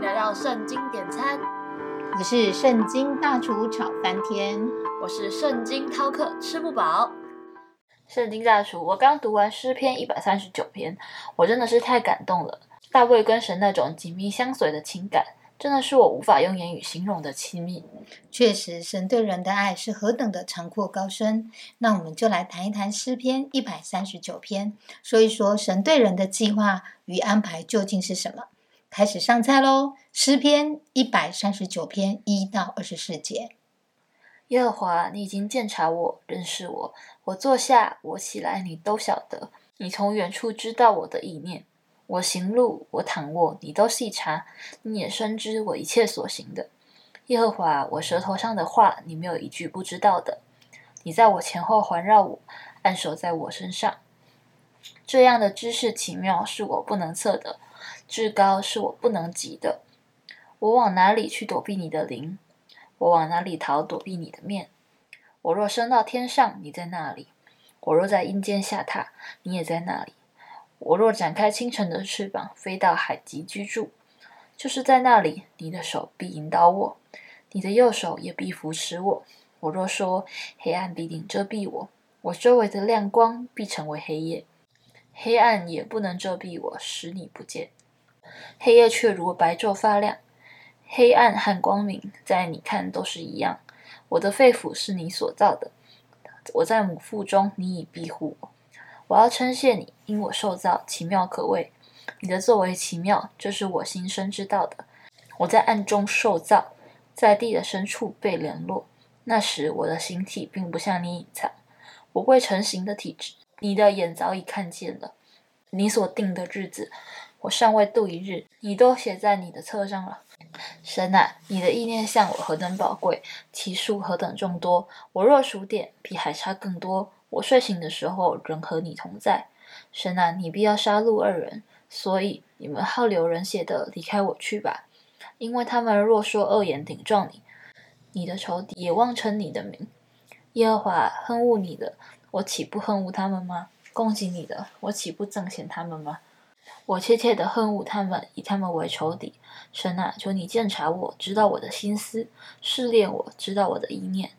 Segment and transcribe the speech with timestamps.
[0.00, 1.38] 迎来到圣经点餐，
[2.16, 4.58] 我是圣经大厨炒翻天，
[5.02, 7.12] 我是圣经饕客吃不饱。
[8.08, 10.96] 圣经大厨，我刚读完诗篇一百三十九篇，
[11.36, 12.60] 我真的是太感动了。
[12.90, 15.22] 大卫跟神那种紧密相随的情感，
[15.58, 17.84] 真的是我无法用言语形容的亲密。
[18.30, 21.52] 确实，神对人的爱是何等的长阔高深。
[21.76, 24.72] 那我们就来谈一谈诗篇一百三十九篇，
[25.02, 28.44] 说一说神对人的计划与安排究竟是什么。
[28.90, 29.94] 开始上菜喽！
[30.12, 33.50] 诗篇一百三十九篇一到二十四节。
[34.48, 36.94] 耶和华，你已经鉴察我，认识我。
[37.22, 39.50] 我坐下，我起来，你都晓得。
[39.76, 41.64] 你从远处知道我的意念。
[42.08, 44.44] 我行路，我躺卧，你都细察。
[44.82, 46.68] 你也深知我一切所行的。
[47.26, 50.40] 耶和华，我舌头上的话，你没有一句不知道的。
[51.04, 52.40] 你在我前后环绕我，
[52.82, 53.98] 按手在我身上。
[55.06, 57.60] 这样的知识奇妙，是我不能测的；
[58.10, 59.82] 至高，是我不能及的。
[60.58, 62.40] 我往哪里去躲避你的灵？
[62.98, 64.68] 我往哪里逃躲避你的面？
[65.42, 67.26] 我若升到天上，你在那里；
[67.78, 69.06] 我若在阴间下榻，
[69.44, 70.14] 你也在那里。
[70.80, 73.92] 我若展开清晨的翅膀，飞到海极居住，
[74.56, 76.96] 就是在那里，你的手必引导我，
[77.52, 79.22] 你的右手也必扶持我。
[79.60, 80.26] 我若说
[80.58, 81.88] 黑暗必定遮蔽我，
[82.22, 84.44] 我周围的亮光必成为黑夜，
[85.14, 87.70] 黑暗也不能遮蔽我，使你不见。
[88.58, 90.18] 黑夜却如白昼发亮。
[90.86, 93.60] 黑暗和光明，在你看都是一样。
[94.08, 95.70] 我的肺腑是你所造的，
[96.54, 98.50] 我在母腹中，你已庇护我。
[99.06, 101.72] 我要称谢你，因我受造奇妙可畏。
[102.20, 104.84] 你的作为奇妙，这是我心生知道的。
[105.38, 106.72] 我在暗中受造，
[107.14, 108.86] 在地的深处被联络。
[109.24, 111.52] 那时我的形体并不向你隐藏，
[112.12, 115.14] 我未成形的体质，你的眼早已看见了。
[115.70, 116.90] 你所定的日子，
[117.40, 120.20] 我尚未度一日，你都写在你的册上了。
[120.82, 124.88] 神啊，你的意念向我何等宝贵，其数何等众多。
[125.12, 127.10] 我若数点，比海差更多。
[127.30, 129.46] 我睡醒的时候，仍和你同在。
[129.92, 134.86] 神啊，你必要杀戮二人，所以你们好流人血的，离开我去吧。
[135.38, 137.40] 因为他们若说恶言顶撞你，
[138.12, 139.86] 你的仇敌也妄称你的名。
[140.54, 141.94] 耶和华恨恶你的，
[142.32, 143.68] 我岂不恨恶他们吗？
[143.92, 146.18] 攻击你的，我岂不憎嫌他们吗？
[146.86, 149.32] 我切切的恨恶他们，以他们为仇敌。
[149.72, 152.26] 神啊，求你鉴察我，知道我的心思，
[152.60, 154.30] 试炼我知道我的意念，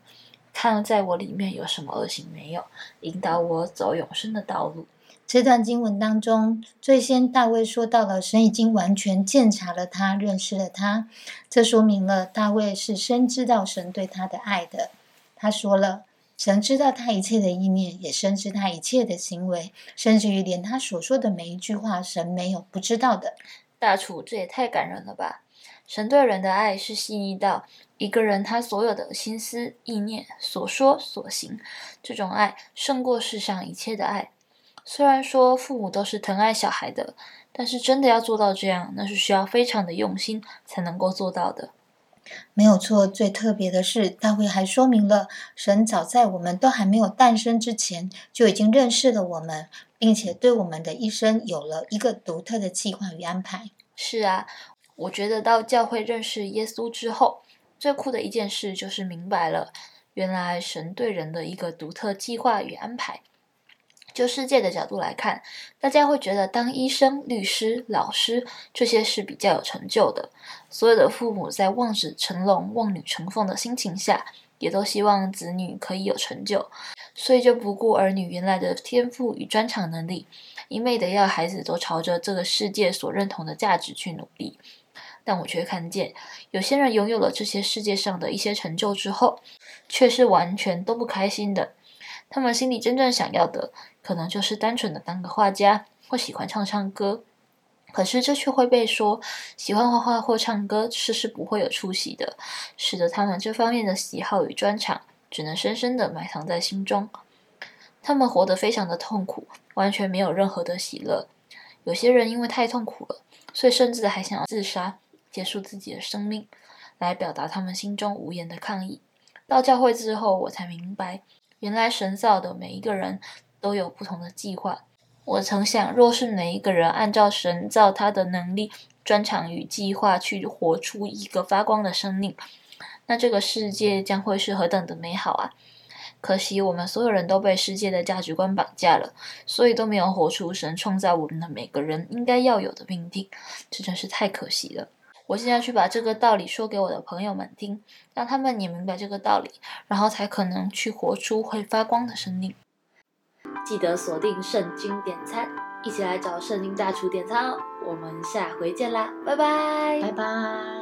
[0.52, 2.64] 看在我里面有什么恶行没有，
[3.00, 4.86] 引导我走永生的道路。
[5.26, 11.08] 这段经文当中，最先大卫说到了神已经完全鉴察了他，认识了他，
[11.48, 14.90] 这说明了大卫是深知道神对他的爱的。
[15.34, 16.02] 他说了。
[16.44, 23.36] 神知道他一切的意念，也深知他一切的行为，甚至于连他所说的每一句话，神没有不知道的。
[23.78, 25.44] 大厨，这也太感人了吧！
[25.86, 27.64] 神对人的爱是细腻到
[27.96, 31.60] 一个人他所有的心思意念、所说所行，
[32.02, 34.32] 这种爱胜过世上一切的爱。
[34.84, 37.14] 虽然说父母都是疼爱小孩的，
[37.52, 41.70] 但是真的要做到这样，那是需要非常的用心才能够做到的。
[42.54, 49.68] 没有错，最特别的是，大卫还说明了神早在我们都还没有诞生之前，就已经认识了我们，
[49.98, 53.70] 并且对我们的一生有了一个独特的计划与安排。
[53.96, 54.46] 是啊，
[54.96, 57.42] 我觉得到教会认识耶稣之后，
[57.78, 59.72] 最酷的一件事就是明白了，
[60.14, 63.20] 原来神对人的一个独特计划与安排。
[64.14, 65.42] 就世界的角度来看，
[65.80, 70.30] 大家会觉得当医生、律师、老师这些是比较有成就的。
[70.70, 74.24] 所有的父母在望子成龙、望女成凤的心情下，
[74.58, 76.70] 也都希望子女可以有成就，
[77.14, 80.26] 所以就不顾儿女原来的天赋与专长能力，
[80.68, 84.58] 一昧的要孩子都朝着这个世界所认同的价值去努力。
[85.24, 86.12] 但我却看见，
[86.50, 89.40] 有些人拥有了这些世界上的一些成就之后，
[89.88, 91.72] 却是完全都不开心的。
[92.32, 93.70] 他们心里真正想要的，
[94.02, 97.22] 可能就是单纯的当个画家，或喜欢唱唱歌。
[97.92, 99.20] 可是这却会被说，
[99.58, 102.38] 喜欢画画或唱歌，是是不会有出息的，
[102.78, 107.10] 使得他们这方面的喜好与专长，只能深深的埋藏在心中。
[108.02, 111.28] 他们活得非常的痛苦，完全没有任何的喜乐。
[111.84, 113.20] 有些人因为太痛苦了，
[113.52, 114.96] 所以甚至还想要自杀，
[115.30, 116.48] 结束自己的生命，
[116.96, 119.02] 来表达他们心中无言的抗议。
[119.46, 121.20] 到教会之后，我才明白。
[121.62, 123.20] 原来神造的每一个人
[123.60, 124.82] 都有不同的计划。
[125.24, 128.72] 我曾想，若是每一个人按照神造他的能力、
[129.04, 132.34] 专长与计划去活出一个发光的生命，
[133.06, 135.54] 那这个世界将会是何等的美好啊！
[136.20, 139.14] 可惜我们所有人都被世界的价值观绑架了，
[139.46, 143.28] 所以都没有活出神创造我们的每个人应该要有的命定，
[143.70, 144.88] 这真是太可惜了。
[145.26, 147.82] 我现在去把这个道理说给我的朋友们听，
[148.14, 149.50] 让他们也明白这个道理，
[149.88, 152.54] 然后才可能去活出会发光的生命。
[153.64, 155.48] 记得锁定圣经点餐，
[155.84, 157.58] 一起来找圣经大厨点餐哦。
[157.86, 160.81] 我们下回见啦，拜拜，拜拜。